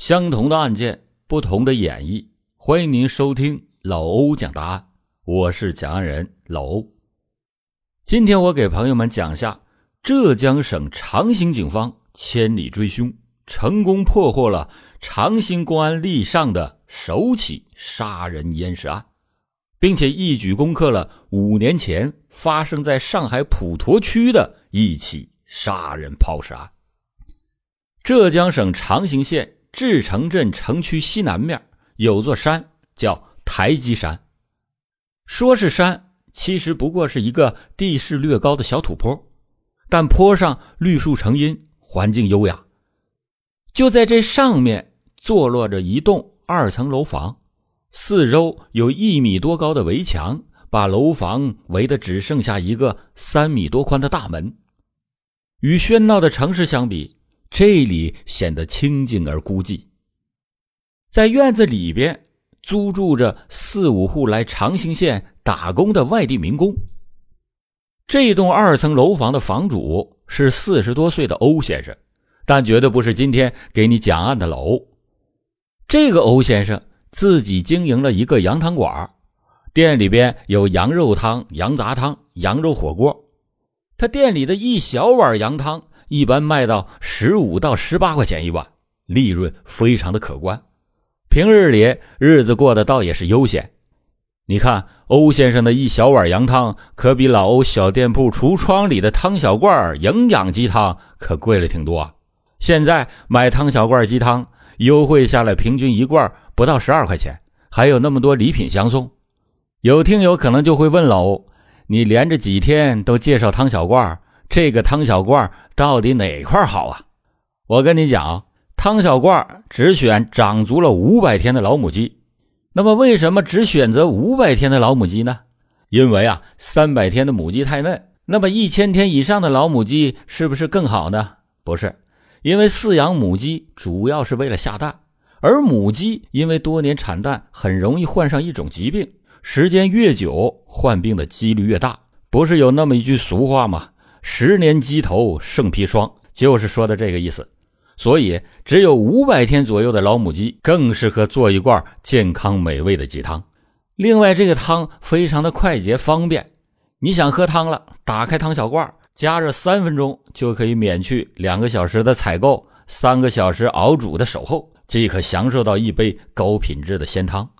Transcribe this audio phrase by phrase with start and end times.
[0.00, 2.26] 相同的案件，不同的演绎。
[2.56, 4.86] 欢迎您收听老欧讲答案，
[5.26, 6.90] 我是讲案人老欧。
[8.06, 9.60] 今天我给朋友们讲下
[10.02, 13.12] 浙江省长兴警方千里追凶，
[13.46, 19.04] 成功破获了长兴公安历上的首起杀人淹尸案，
[19.78, 26.70] 并且一举攻克了五年前发生在上海普陀区的一起杀人抛尸案。
[28.02, 29.58] 浙江省长兴县。
[29.72, 31.62] 志城镇城区西南面
[31.96, 34.26] 有座山，叫台基山。
[35.26, 39.30] 说是山，其实不过是一个地势略高的小土坡，
[39.88, 42.64] 但坡上绿树成荫，环境优雅。
[43.72, 47.40] 就在这上面，坐落着一栋二层楼房，
[47.92, 54.56] 四周有一米多高的围墙，把楼房围得只剩下一个三米多宽的大门。
[55.60, 57.19] 与喧闹的城市相比，
[57.50, 59.84] 这里显得清静而孤寂。
[61.10, 62.26] 在院子里边
[62.62, 66.72] 租住着四五户来长兴县打工的外地民工。
[68.06, 71.96] 这栋二层楼房的房主是四十多岁的欧先生，
[72.46, 74.86] 但绝对不是今天给你讲案的老欧。
[75.88, 76.80] 这个欧先生
[77.10, 79.10] 自己经营了一个羊汤馆，
[79.74, 83.24] 店里边有羊肉汤、羊杂汤、羊肉火锅。
[83.96, 85.82] 他店里的一小碗羊汤。
[86.10, 88.66] 一般卖到十五到十八块钱一碗，
[89.06, 90.60] 利润非常的可观。
[91.28, 93.70] 平日里日子过得倒也是悠闲。
[94.46, 102.12] 你看欧先生的一小碗羊汤，可比老欧小店铺橱窗里的汤小罐营养鸡汤可贵了挺多。
[102.58, 107.38] 现在买汤小罐鸡汤优惠下来，平均一罐不到十二块钱，
[107.70, 109.12] 还有那么多礼品相送。
[109.82, 111.46] 有听友可能就会问老欧
[111.86, 114.18] ：“你连着几天都介绍汤小罐？”
[114.50, 115.48] 这个汤小罐
[115.80, 117.00] 到底哪块好啊？
[117.66, 118.44] 我跟你讲，
[118.76, 122.18] 汤小罐只选长足了五百天的老母鸡。
[122.74, 125.38] 那么为什么只选择五百天的老母鸡呢？
[125.88, 128.08] 因为啊，三百天的母鸡太嫩。
[128.26, 131.30] 那么一千天以上的老母鸡是不是更好呢？
[131.64, 131.96] 不是，
[132.42, 135.00] 因为饲养母鸡主要是为了下蛋，
[135.40, 142.00] 而母鸡因为多年产蛋，很容易患上一种疾病，时间越久，患病的几率越大。
[142.28, 143.88] 不是有那么一句俗话吗？
[144.22, 147.48] 十年鸡头胜砒霜，就是说的这个意思。
[147.96, 153.42] 所以，只有五百天左右的老母鸡更适合做一罐健康美味的鸡汤。
[153.96, 156.52] 另外，这个汤非常的快捷方便。
[157.00, 167.50] 你想喝汤了，打开汤小罐，加热三分钟就可以免去两个小时的采购、三个小时熬煮的守候，即可享受到一杯高品质的鲜汤。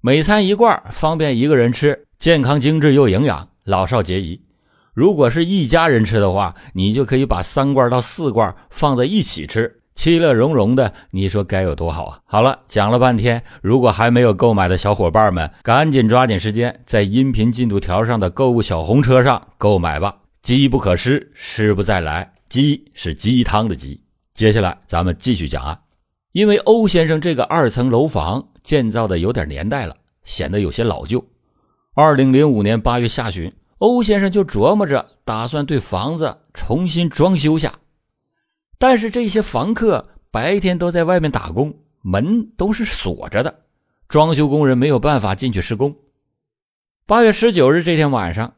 [0.00, 4.40] 每餐一罐，方便一个人吃，健康精致又营养，老少皆宜。
[4.94, 12.20] 如果是一家人吃的话，你就可以把三罐到四罐放在一起吃，其乐融融的，你说该有多好啊！
[12.26, 20.14] 好了，讲了半天，如果还没有购买的小伙伴们，赶紧抓紧时间在音频进度条上的购物小红车上购买吧。
[20.42, 22.34] 机不可失，失不再来。
[22.50, 24.02] 鸡是鸡汤的鸡。
[24.34, 25.78] 接下来咱们继续讲案，
[26.32, 31.24] 因为欧先生这个二层楼房建造的有点年代了，显得有些老旧。
[31.94, 33.50] 二零零五年八月下旬。
[33.82, 37.80] 欧先生就琢磨着，打算对房子重新装修下，
[38.78, 43.52] 但是这些房客白天都在外面打工，门都是锁着的，
[44.08, 45.92] 装修工人没有办法进去施工。
[47.06, 48.54] 八月十九日这天晚上，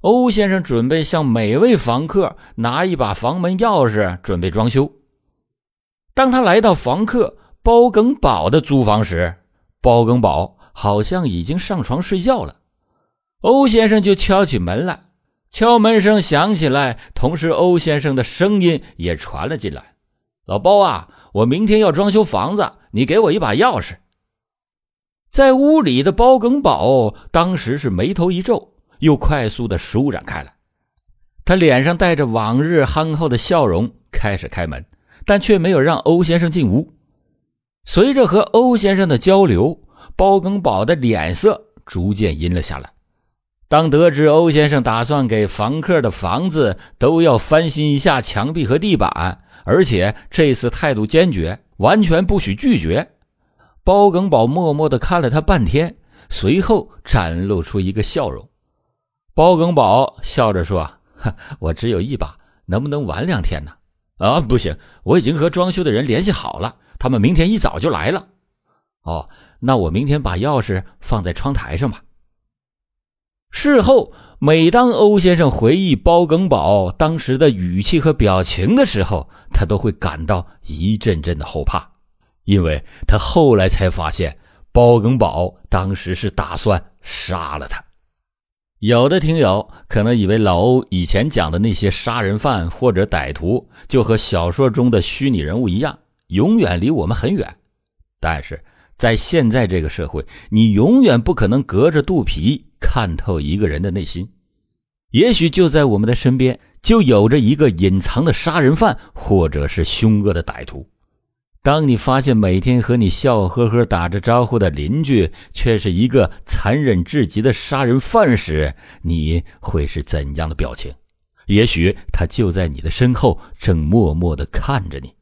[0.00, 4.90] 欧先生准备向每位房客拿一把房门钥匙，准备装修。
[6.14, 9.36] 当他来到房客包耿宝的租房时，
[9.80, 12.56] 包耿宝好像已经上床睡觉了。
[13.44, 15.00] 欧先生就敲起门来，
[15.50, 19.96] 敲门声响起来，同时欧先生的声音也传了进来
[20.48, 23.96] ：“老包啊，我明天要装修房子，你给我一把钥匙。”
[25.30, 30.54] 在屋里的包耿宝当时是眉头一皱，又快速的舒展开来，
[31.44, 34.82] 他脸上带着往日憨厚的笑容，开始开门，
[35.26, 36.90] 但却没有让欧先生进屋。
[37.84, 39.78] 随着和欧先生的交流，
[40.16, 42.90] 包耿宝的脸色逐渐阴了下来。
[43.74, 53.10] 当得知欧先生打算给房客的房子都要翻新一下墙壁和地板，而且这次态度坚决，完全不许拒绝，
[53.82, 55.96] 包耿宝默默地看了他半天，
[56.30, 58.48] 随后展露出一个笑容。
[59.34, 60.88] 包耿宝笑着说
[61.58, 62.36] ：“我只有一把，
[62.66, 63.72] 能不能晚两天呢
[64.24, 68.28] ？”“啊，不行，我已经和装修的人联系好了，他们明天一早就来了。
[69.02, 69.28] ”“哦，
[69.58, 72.00] 那我明天把钥匙放在窗台上吧。”
[73.56, 81.88] 事后，每当欧先生回忆包耿宝当时的语气和表情的时候，他都会感到一阵阵的后怕，
[82.42, 84.36] 因为他后来才发现，
[84.72, 87.82] 包庚宝当时是打算杀了他。
[88.80, 95.96] 有的听友可能以为老欧以前讲的那些杀人犯或者歹徒，就和小说中的虚拟人物一样，
[96.26, 97.56] 永远离我们很远。
[98.20, 98.62] 但是
[98.96, 104.28] 在现在这个社会，你永远不可能隔着肚皮看透一个人的内心。
[105.10, 110.88] 也许就在我们的身边，就有着一个隐藏的杀人犯，或者是凶恶的歹徒。
[111.62, 120.92] 当你发现每天和你笑呵呵打着招呼的邻居，却是一个残忍至极的杀人犯时，你会是怎样的表情？
[121.46, 125.14] 也许他就在你的身后，正默默的看着你。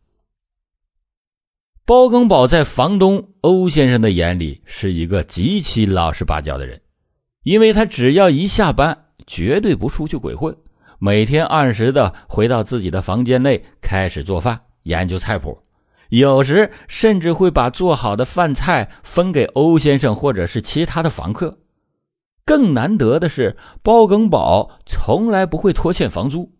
[1.84, 6.80] 包庚宝在房东欧先生的眼里是一个极其老实巴交的人，
[7.42, 9.06] 因为他只要一下班。
[9.24, 10.54] 绝对不出去鬼混，
[10.98, 15.62] 每天按时的回到自己的房间内开始做饭、研究菜谱，
[16.08, 21.60] 有时甚至会把做好的饭菜分给欧先生或者是其他的房客。
[22.44, 26.52] 更难得的是，包庚宝从来不会拖欠房租，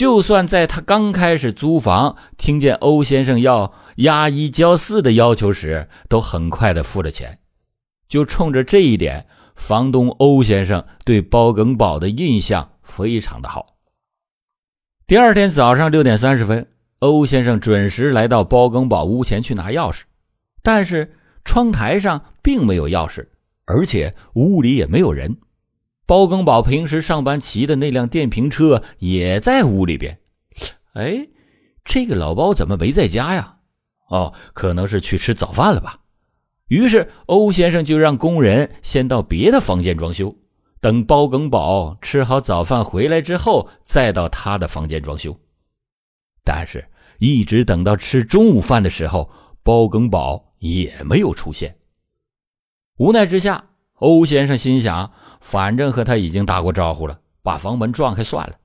[0.00, 7.40] 就算在他刚开始租房，听见欧先生要押一交四的要求时，都很快的付了钱。
[8.08, 9.26] 就冲着这一点。
[9.56, 13.76] 房东欧先生对包庚宝的印象非常的好。
[15.06, 16.66] 第二天早上六点三十分，
[17.00, 20.04] 欧先生准时来到包庚宝屋前去拿钥匙，
[20.62, 21.14] 但是
[21.44, 23.28] 窗台上并没有钥匙，
[23.66, 25.36] 而且屋里也没有人。
[26.10, 30.18] 包庚宝平时上班骑的那辆电瓶车也在屋里边。
[30.94, 31.28] 哎，
[31.84, 33.58] 这个老包怎么没在家呀？
[34.08, 36.00] 哦，可能是去吃早饭了吧。
[36.66, 40.34] 于是，欧先生就让工人先到别的房间装修，
[40.80, 45.38] 等包庚宝吃好早饭回来之后，再到他的房间装修。
[46.42, 46.84] 但是，
[47.20, 49.30] 一直等到吃中午饭的时候，
[49.62, 51.76] 包庚宝也没有出现。
[52.96, 53.66] 无奈之下，
[54.00, 58.56] 欧先生心想：反正和他已经打过招呼了，把房门撞开算了。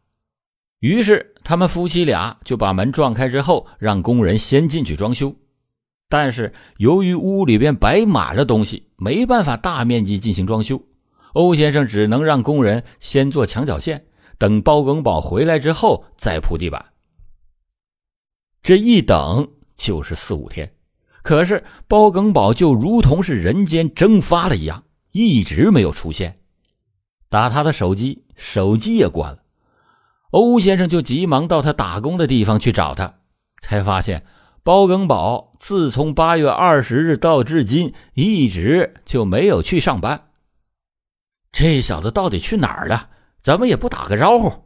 [0.81, 5.35] 于是，他们夫妻俩就把门撞开之后，让工人先进去装修。
[6.07, 10.79] 但是由于屋里边摆满了东西，没办法大面积进行装修。
[11.33, 14.05] 欧先生只能让工人先做墙角线，
[14.37, 16.93] 等包庚宝回来之后再铺地板。
[18.61, 20.71] 这一等就是四五天，
[21.23, 26.37] 可是包庚宝就如同是人间蒸发了一样，一直没有出现。
[27.29, 29.39] 打他的手机，手机也关了。
[30.31, 33.15] 欧先生就急忙到他打工的地方去找他，
[33.61, 34.25] 才发现。
[34.63, 40.29] 包庚宝自从八月二十日到至今，一直就没有去上班。
[41.51, 43.09] 这小子到底去哪儿了？
[43.43, 44.63] 怎么也不打个招呼？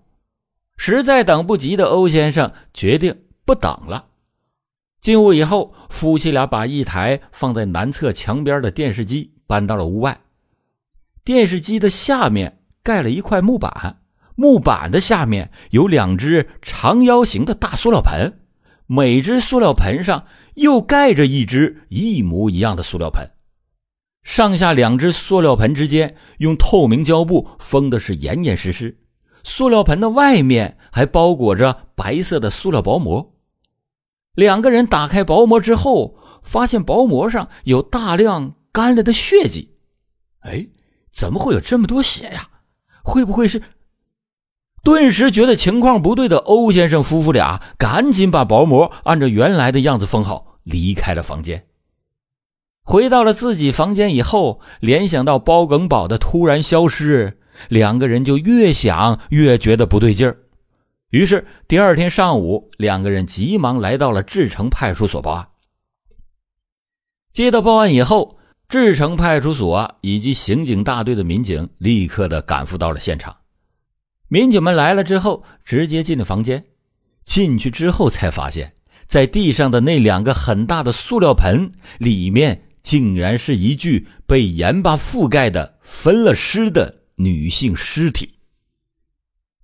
[0.78, 4.06] 实在等不及的欧先生决定不等了。
[5.02, 10.22] 进屋以后，夫妻俩把一台放在南侧墙边的电视机搬到了屋外。
[11.24, 14.02] 电视机的下面盖了一块木板，
[14.36, 18.40] 木板的下面有两只长腰形的大塑料盆。
[18.92, 20.26] 每只塑料盆上
[20.56, 23.30] 又盖着一只一模一样的塑料盆，
[24.24, 28.98] 上下两只塑料盆之间用透明胶布封的是严严实实，
[29.44, 33.36] 塑料盆的外面还包裹着白色的塑料薄膜。
[34.34, 39.76] 两个人打开薄膜之后，发现薄膜上有大量干了的血迹。
[40.40, 40.66] 哎，
[41.12, 42.50] 怎么会有这么多血呀？
[43.04, 43.62] 会不会是？
[44.84, 51.66] 顿时觉得情况不对的欧先生夫妇俩赶紧把薄膜按照原来的样子封好，离开了房间。
[52.82, 60.38] 回到了自己房间以后，联想到包耿宝的突然消失，两个人就越想越觉得不对劲儿。
[61.10, 65.50] 于是第二天上午，两个人急忙来到了志城派出所报案。
[67.34, 68.39] 接到报案以后，
[68.70, 73.36] 志城派出所以及刑警大队的民警立刻的赶赴到了现场。
[74.28, 76.64] 民警们来了之后，直接进了房间。
[77.26, 78.76] 进去之后，才发现，
[79.08, 88.36] 在地上的那两个很大的塑料盆里面，竟然是一具被盐巴覆盖的分了尸的女性尸体。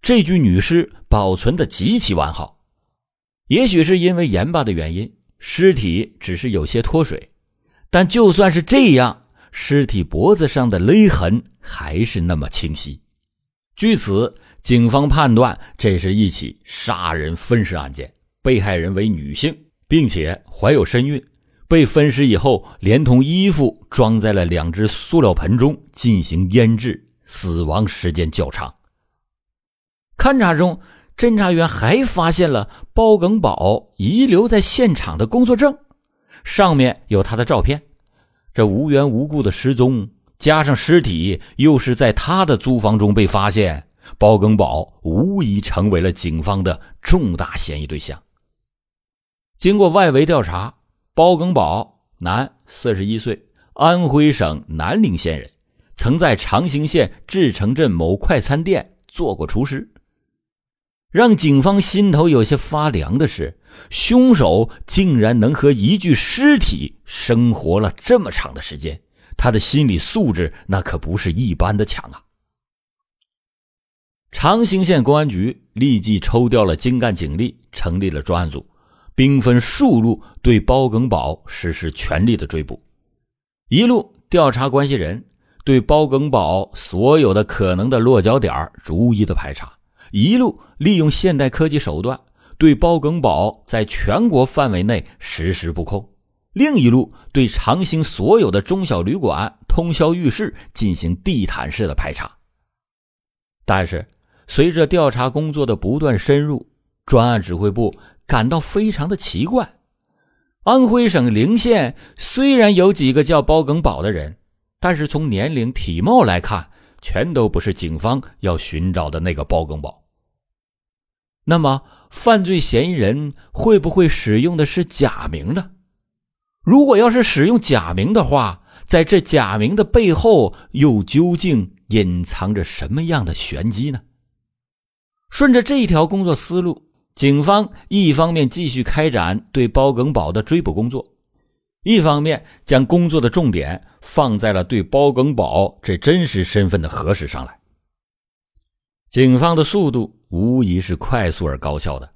[0.02, 2.64] 这具女尸保存的极其完好，
[3.50, 7.30] 也许是因为盐巴的原因，尸体只是有些脱水。
[7.90, 13.02] 但就算是这样，尸体脖子上的勒痕还是那么清晰。
[13.76, 14.36] 据此。
[14.66, 18.12] 警方判断这是一起杀人分尸案件，
[18.42, 19.56] 被害人为女性，
[19.88, 21.24] 并且怀有身孕，
[21.68, 28.74] 被分尸以后，连同衣服装在了两只塑料盆中进行腌制，死亡时间较长。
[30.18, 30.80] 勘查中，
[31.16, 35.78] 侦查员还发现了包耿宝遗留在现场的工作证，
[36.46, 37.82] 上面有他的照片。
[38.54, 40.10] 这无缘无故的失踪，
[40.40, 43.88] 加上尸体又是在他的租房中被发现，
[44.18, 48.22] 包庚宝无疑成为了警方的重大嫌疑对象。
[49.58, 50.76] 经过外围调查，
[51.14, 55.50] 包庚宝，男，四十一岁，安徽省南陵县人，
[55.98, 59.92] 曾在长兴县志城镇某快餐店做过厨师。
[61.16, 63.58] 让警方心头有些发凉的是，
[63.90, 69.00] 凶手竟然能和一具尸体生活了这么长的时间，
[69.38, 72.22] 他的心理素质那可不是一般的强啊！
[74.34, 78.68] 长兴县公安局立即抽调了精干警力，成立了专案组，
[79.16, 82.84] 兵分数路对包庚宝实施全力的追捕，
[83.70, 85.24] 一路调查关系人，
[85.64, 89.75] 对包庚宝所有的可能的落脚点逐一的排查。
[90.18, 92.18] 一路利用现代科技手段
[92.58, 96.10] 对包庚宝在全国范围内实施布控，
[96.54, 102.32] 另一路对长兴所有的中小旅馆、通宵浴室进行地毯式的排查。
[103.66, 104.08] 但是，
[104.48, 106.66] 随着调查工作的不断深入，
[107.06, 107.94] 专案指挥部
[108.26, 109.74] 感到非常的奇怪：
[110.64, 114.38] 安徽省陵县虽然有几个叫包庚宝的人，
[114.80, 116.70] 但是从年龄、体貌来看，
[117.02, 120.04] 全都不是警方要寻找的那个包庚宝。
[121.48, 125.70] 那么，犯罪嫌疑人会不会使用的是假名呢？
[126.64, 134.02] 如果要是使用假名的话，在这假名的背后又究竟隐藏着什么样的玄机呢？
[135.30, 141.14] 顺着这一条工作思路，警方一方面继续开展对包庚宝的追捕工作，
[141.84, 147.60] 一方面将工作的重点放在了对包庚宝这真实身份的核实上来。
[149.12, 150.20] 警方的速度。
[150.30, 152.10] 无疑是快速而高效的。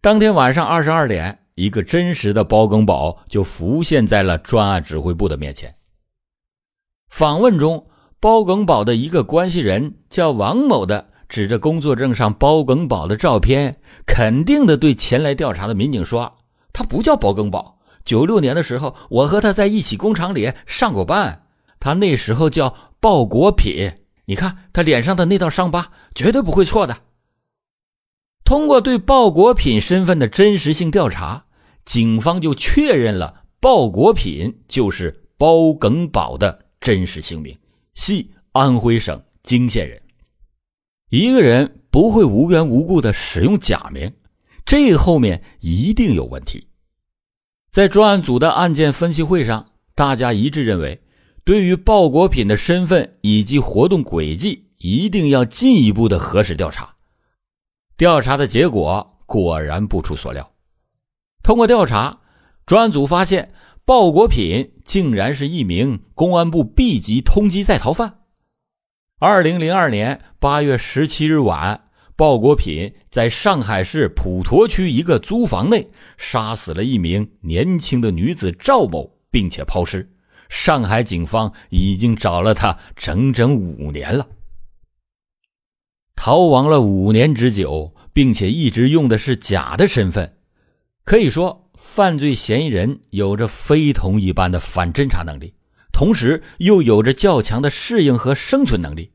[0.00, 5.74] 当天晚上二十二点，一个真实的包庚宝就浮现在了专案指挥部的面前。
[7.08, 7.86] 访问中，
[8.20, 16.36] 包庚宝的一个关系人叫王某的，指着工作证上包庚宝的照片，肯定的对前来调查的民警说
[16.72, 17.78] ：“他不叫包庚宝。
[18.04, 21.46] 九六年的时候，我和他在一起工厂里上过班。
[21.80, 23.92] 他那时候叫鲍国品。
[24.26, 26.98] 你看他脸上的那道伤疤，绝对不会错的。”
[28.44, 31.46] 通过对鲍国品身份的真实性调查，
[31.86, 37.58] 警方就确认了鲍国品就是包耿宝的真实姓名，
[37.94, 40.00] 系安徽省泾县人。
[41.10, 44.12] 一个人不会无缘无故的使用假名，
[44.66, 46.68] 这后面一定有问题。
[47.70, 51.02] 在专案组的案件分析会上，大家一致认为，
[51.44, 56.93] 对于鲍国品的身份以及活动轨迹，一定要进一步的核实调查。
[57.96, 60.52] 调查的结果果然不出所料。
[61.42, 62.20] 通过调查，
[62.66, 63.52] 专案组发现
[63.84, 68.20] 鲍国品竟然是一名公安部 B 级通缉在逃犯。
[69.20, 80.10] 二零零二年八月十七日晚，鲍国品在上海市普陀区一个租房内杀死了一名年轻的女子赵某，并且抛尸。
[80.48, 84.26] 上海警方已经找了他整整五年了。
[86.16, 90.36] 逃亡了五年之久，并且一直用的是假的身份，
[91.04, 95.54] 可以说犯罪嫌疑人有着非同一般的反侦查能力，
[95.92, 99.12] 同时又有着较强的适应和生存能力，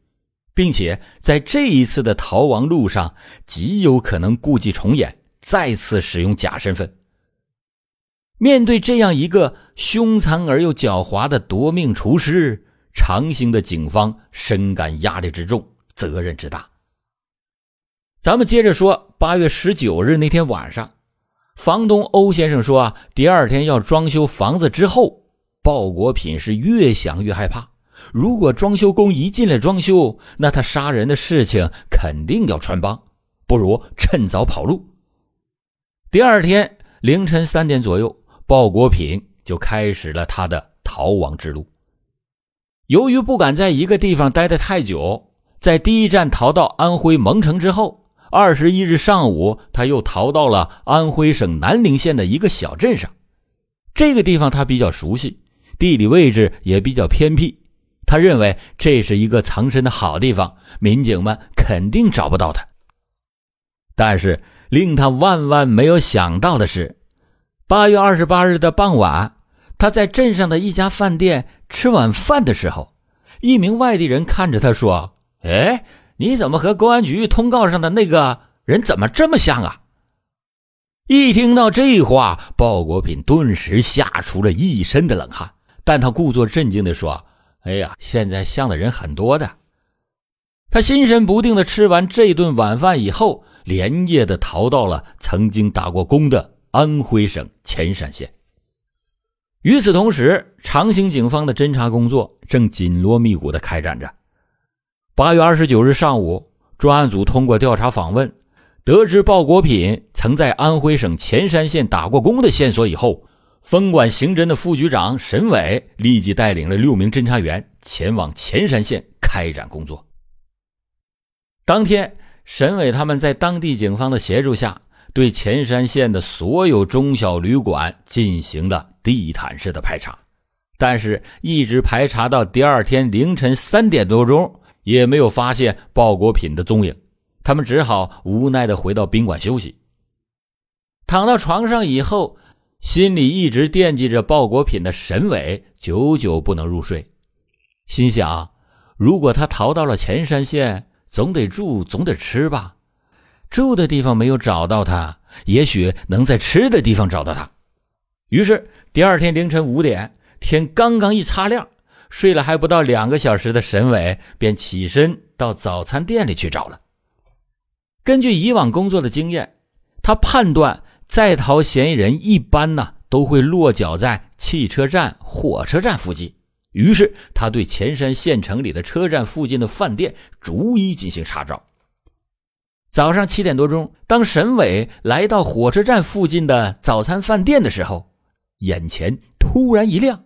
[0.54, 3.16] 并且在这一次的逃亡路上
[3.46, 6.98] 极有可能故伎重演，再次使用假身份。
[8.38, 16.69] 面对这样一个凶残而又狡猾的夺命厨师，长兴的警方深感压力之重，责任之大。
[18.22, 20.92] 咱们接着说，八月十九日那天晚上，
[21.56, 25.22] 房东欧先生说啊，第二天要装修房子之后，
[25.64, 27.70] 鲍国品是越想越害怕。
[28.12, 33.02] 如果装修工一进来装修，那他杀人的事情肯定要穿帮，
[33.48, 34.86] 不如趁早跑路。
[36.12, 38.14] 第二天凌晨三点左右，
[38.46, 41.66] 鲍国品就开始了他的逃亡之路。
[42.88, 47.98] 由于不敢在一个地方待得太久，在第一站逃到安徽蒙城之后。
[48.32, 53.12] 二十一日上午，他又逃到了安徽省南陵县的一个小镇上。
[53.94, 55.40] 这个地方他比较熟悉，
[55.78, 57.60] 地理位置也比较偏僻。
[58.06, 62.66] 他认为这是一个藏身的好地方，民警们肯定找不到他。
[63.96, 66.98] 但是令他万万没有想到的是，
[67.68, 69.36] 八月二十八日的傍晚，
[69.78, 72.94] 他在镇上的一家饭店吃晚饭的时候，
[73.42, 75.84] 一名外地人看着他说：“哎。”
[76.22, 79.84] 你怎么和公安局通告上的那个人怎么这么像啊？
[81.08, 85.54] 一听到这话，鲍国品顿时吓出了一身的冷汗，
[85.86, 87.26] 但他故作镇静地说
[87.64, 89.50] ：“哎呀，现在像的人很多的。”
[90.70, 98.34] 他心神不定的吃完这顿晚饭以后，连夜的逃到了曾经打过工的安徽省潜山县。
[99.62, 104.14] 与此同时，长兴警方的侦查工作正紧锣密鼓的开展着。
[105.20, 108.32] 八月二十九日上午，专案组通过调查访问，
[108.86, 113.26] 得知鲍国品曾在安徽省潜山县打过工的线索以后，
[113.62, 120.08] 分管刑侦的副局长沈伟立即带领了六名侦查员前往潜山县开展工作。
[121.66, 124.84] 当天，沈伟他们在当地警方的协助下，
[125.14, 130.18] 对潜山县的所有中小旅馆进行了地毯式的排查，
[130.78, 136.96] 但是，一直排查到第二天凌晨三点多钟，也没有发现鲍国品的踪影。
[137.44, 139.76] 他们只好无奈的回到宾馆休息。
[141.06, 142.38] 躺到床上以后，
[142.80, 147.12] 心里一直惦记着鲍国品的沈伟久久不能入睡，
[147.86, 148.50] 心想：
[148.98, 152.76] 如果他逃到了潜山县，总得住，总得吃吧。
[153.52, 157.52] 住的地方没有找到他，也许能在吃的地方找到他。
[158.30, 161.68] 于是第二天凌晨五点，天刚刚一擦亮，
[162.10, 166.82] 睡了还不到两个小时的沈伟便起身到早餐店里去找了。
[168.04, 169.56] 根据以往工作的经验，
[170.02, 176.36] 他判断在逃嫌疑人一般呢都会落脚在汽车站、火车站附近。
[176.72, 181.64] 于是，他对潜山县城里的车站附近的饭店逐一进行查找。
[182.92, 188.12] 早上七点多钟，当沈伟来到火车站附近的早餐饭店的时候，
[188.60, 190.26] 眼前突然一亮，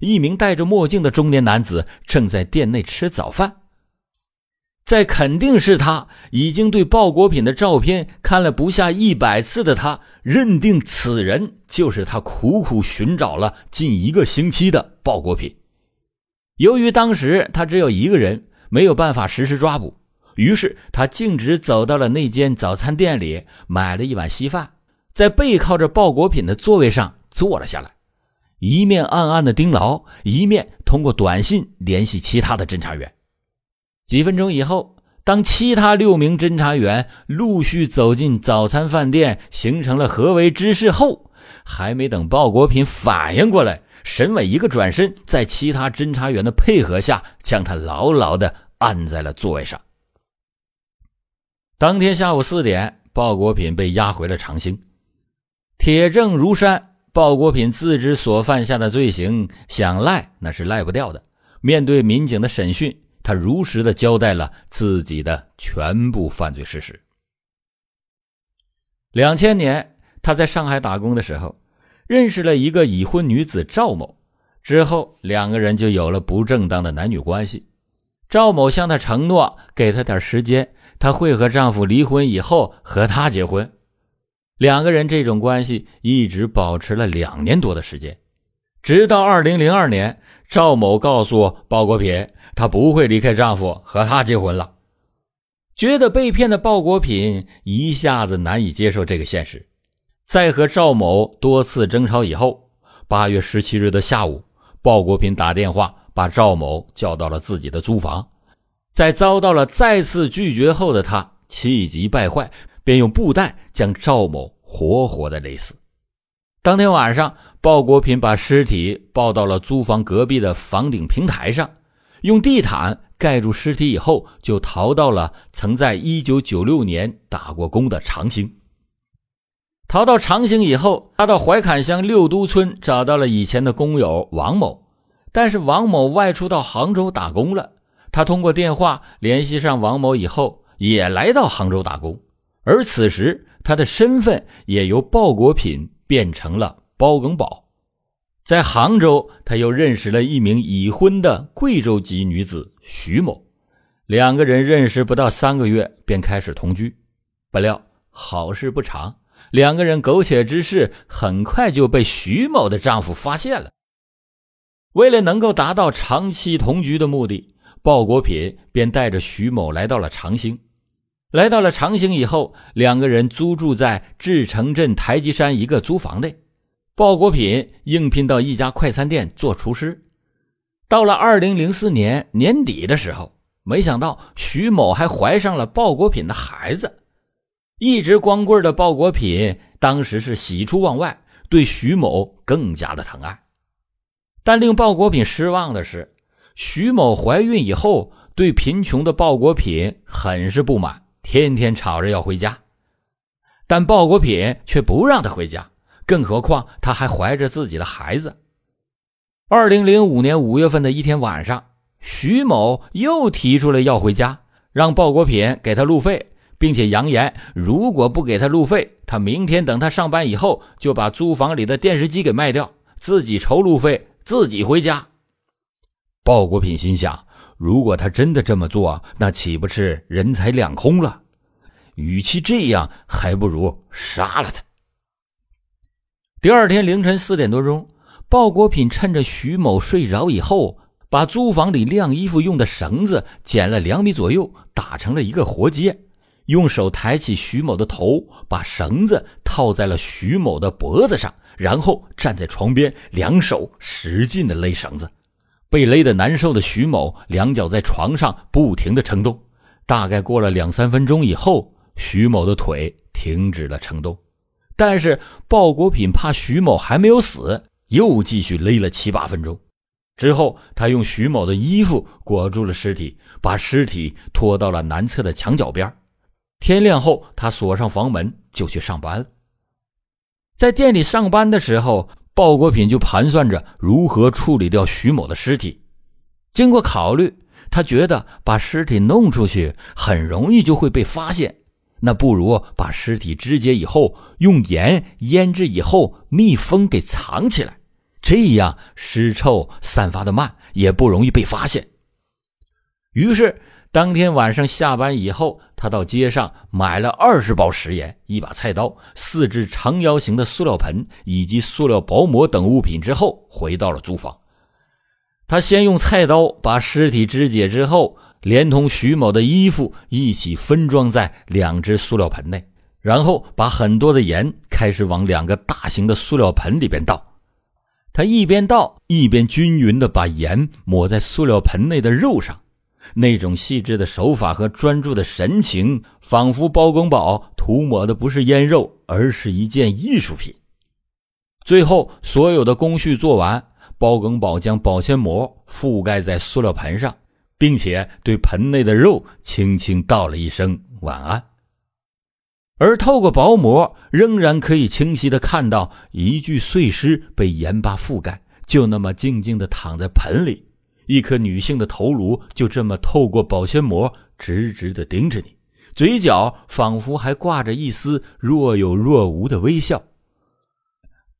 [0.00, 3.56] 一名戴着墨镜的中年男子正在店内吃早饭。
[4.84, 15.56] 在肯定是他已经对鲍国品的照片看了不下一百次的他，认定此人就是他苦苦寻找了近一个星期的鲍国品。
[16.56, 19.96] 由于当时他只有一个人，没有办法实施抓捕，
[20.36, 24.74] 于是他径直走到了那间早餐店里，买了一碗稀饭，
[25.12, 27.95] 在背靠着鲍国品的座位上坐了下来，
[28.58, 33.14] 一面暗暗的盯牢，一面通过短信联系其他的侦查员。
[34.06, 41.30] 几分钟以后，当其他六名侦查员陆续走进早餐饭店，形成了合围之势后，
[41.64, 43.82] 还没等鲍国品反应过来。
[44.04, 49.80] 沈伟一个转身，在其他侦查员的配合下，将他牢牢的按在了座位上。
[51.76, 54.80] 当天下午四点，鲍国品被押回了长兴。
[55.76, 61.24] 铁证如山，鲍国品自知所犯下的罪行，想赖那是赖不掉的。
[61.62, 67.00] 面对民警的审讯，他如实的交代了自己的全部犯罪事实。
[69.12, 71.58] 两千年，他在上海打工的时候。
[72.06, 74.18] 认识了一个已婚女子赵某，
[74.62, 77.66] 之后两个人就有了不正当的男女关系。
[78.28, 83.72] 赵某向他承诺，给他点时间，他会和丈夫离婚以后和他结婚。
[84.58, 88.18] 两个人这种关系一直保持了两年多的时间，
[88.82, 94.72] 直到二零零二年，赵某告诉鲍国品，她不会离开丈夫和他结婚了。
[95.74, 99.68] 觉得被骗的鲍国品一下子难以接受这个现实。
[100.24, 102.70] 在和赵某多次争吵以后，
[103.06, 104.42] 八月十七日的下午，
[104.80, 108.26] 鲍国平打电话把赵某叫到了自己的租房，
[108.90, 112.50] 在遭到了再次拒绝后的他气急败坏，
[112.86, 115.74] 便用布袋将赵某活活的勒死。
[116.62, 121.68] 当天晚上，鲍国平把尸体抱到了租房隔壁的房顶平台上，
[122.22, 128.54] 用地毯盖住尸体以后，就逃到了曾在一九九六年打过工的长兴。
[129.88, 134.86] 逃到长兴以后，他到怀坎乡六都村找到了以前的工友王某，
[135.32, 137.72] 但是王某外出到杭州打工了。
[138.12, 142.20] 他通过电话联系上王某以后，也来到杭州打工。
[142.66, 147.68] 而此时，他的身份也由鲍国品变成了包庚宝。
[148.44, 153.46] 在杭州，他又认识了一名已婚的贵州籍女子徐某，
[154.06, 156.96] 两个人认识不到三个月便开始同居。
[157.52, 159.16] 不料好事不长。
[159.52, 163.70] 两个人苟且之事很快就被徐某的丈夫发现了。
[164.94, 170.58] 为了能够达到长期同居的目的，鲍国品便带着徐某来到了长兴。
[171.32, 176.36] 来到了长兴以后，两个人租住在志城镇台基山一个租房内。
[176.94, 180.04] 鲍国品应聘到一家快餐店做厨师。
[180.88, 183.32] 到了二零零四年年底的时候，
[183.64, 187.00] 没想到徐某还怀上了鲍国品的孩子。
[187.80, 193.42] 一直光棍的鲍国品当时是喜出望外，对徐某更加的疼爱。
[194.44, 196.14] 但令鲍国品失望的是，
[196.54, 202.56] 徐某怀孕以后，对贫穷的鲍国品很是不满，天天吵着要回家。
[203.66, 205.68] 但鲍国品却不让他回家，
[206.06, 208.38] 更何况他还怀着自己的孩子。
[209.48, 211.64] 二零零五年五月份的一天晚上，
[211.98, 214.38] 徐某又提出了要回家，
[214.72, 216.28] 让鲍国品给他路费。
[216.58, 225.06] 并且扬言，如果不给他路费，他明天等他上班以后，就把租房里的电视机给卖掉，自己筹路费，自己回家。
[226.26, 227.24] 鲍国品心想，
[227.56, 231.22] 如果他真的这么做，那岂不是人财两空了？
[231.94, 234.60] 与其这样，还不如杀了他。
[236.40, 237.88] 第二天凌晨四点多钟，
[238.28, 245.96] 鲍国品趁着徐某睡着以后，把租房里晾衣服用的绳子剪了两米左右，打成了一个活结。
[246.46, 255.08] 用手抬起徐某的头，把绳子套在了徐某的脖子上，然后站在床边，两手使劲的勒绳子。
[255.68, 259.42] 被勒得难受的徐某，两脚在床上不停的撑动。
[259.86, 264.18] 大概过了两三分钟以后，徐某的腿停止了撑动。
[264.76, 269.58] 但是鲍国品怕徐某还没有死，又继续勒了七八分钟。
[270.16, 275.94] 之后，他用徐某的衣服裹住了尸体，把尸体拖到了南侧的墙角边。
[276.58, 279.26] 天亮后，他锁上房门就去上班了。
[280.56, 285.80] 在店里上班的时候，鲍国品就盘算着如何处理掉徐某的尸体。
[286.52, 287.34] 经过考虑，
[287.70, 291.56] 他觉得把尸体弄出去很容易就会被发现，
[291.98, 297.78] 那不如把尸体肢解以后，用盐腌制以后密封给藏起来，
[298.20, 301.88] 这样尸臭散发的慢，也不容易被发现。
[303.14, 303.58] 于是。
[303.96, 314.36] 当天晚上下班以后，他到街上买了二十包食盐、一把菜刀、四只长腰形的塑料盆以及塑料薄膜等物品之后，回到了租房。
[315.48, 322.68] 他先用菜刀把尸体肢解，之后连同徐某的衣服一起分装在两只塑料盆内，
[323.00, 327.38] 然后把很多的盐开始往两个大型的塑料盆里边倒。
[328.12, 332.60] 他一边倒一边均匀的把盐抹在塑料盆内的肉上。
[333.14, 340.54] 那种细致的手法和专注的神情，仿佛包公宝涂抹的不是腌肉，而是一件艺术品。
[341.64, 343.64] 最后，所有的工序做完，
[343.98, 347.16] 包公宝将保鲜膜覆盖在塑料盆上，
[347.58, 351.42] 并且对盆内的肉轻轻道了一声晚安。
[352.78, 360.65] 而透过薄膜，仍然可以清晰的看到一具碎尸被盐巴覆盖，就那么静静的躺在盆里。
[361.06, 365.56] 一颗女性的头颅就这么透过保鲜膜直直的盯着你，
[365.94, 370.02] 嘴角仿佛还挂着一丝若有若无的微笑。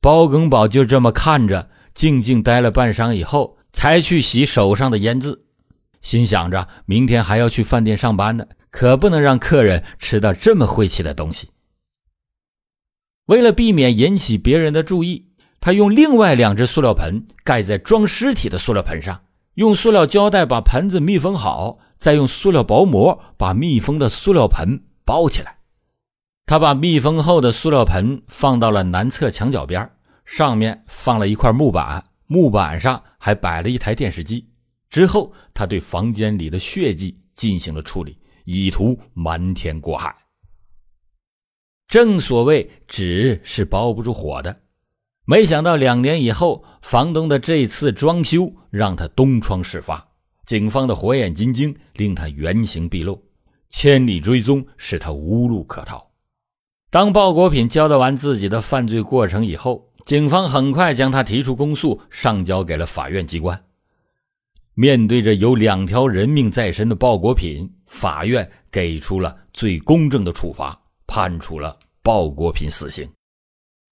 [0.01, 5.45] 包耿宝就这么看着，静静待了半晌以后，才去洗手上的烟渍，
[6.01, 11.49] 心想着明天还要去饭店上班呢，可不能让客人吃到这么晦气的东西。
[13.27, 15.27] 为了避免引起别人的注意，
[15.59, 19.21] 他用另外两只塑料盆盖在装尸体的塑料盆上。
[19.57, 25.61] 用塑料胶带把盆子密封好，再用塑料薄膜把密封的塑料盆包起来。
[26.45, 29.91] 他把密封后的塑料盆放到了南侧墙角边，
[30.27, 34.47] 上面放了一块木板，木板上还摆了一台电视机。
[34.91, 40.15] 之后，他对房间里的血迹进行了处理，以图瞒天过海。
[41.89, 44.55] 正所谓，纸是包不住火的。
[45.29, 50.07] 没想到两年以后，房东的这次装修让他东窗事发，
[50.47, 53.21] 警方的火眼金睛令他原形毕露，
[53.69, 56.13] 千里追踪使他无路可逃。
[56.93, 63.61] 当鲍国品交代完自己的犯罪过程以后，警方很快将他提出公诉，上交给了法院机关。
[64.75, 73.11] 面对着有两条人命在身的鲍国品，法院给出了最公正的处罚，判处了鲍国品死刑。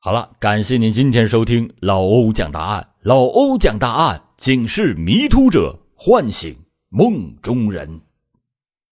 [0.04, 2.86] 好了，感谢您今天收听老欧讲答案。
[3.00, 6.54] 老欧讲答案，警示迷途者，唤醒
[6.90, 8.02] 梦中人。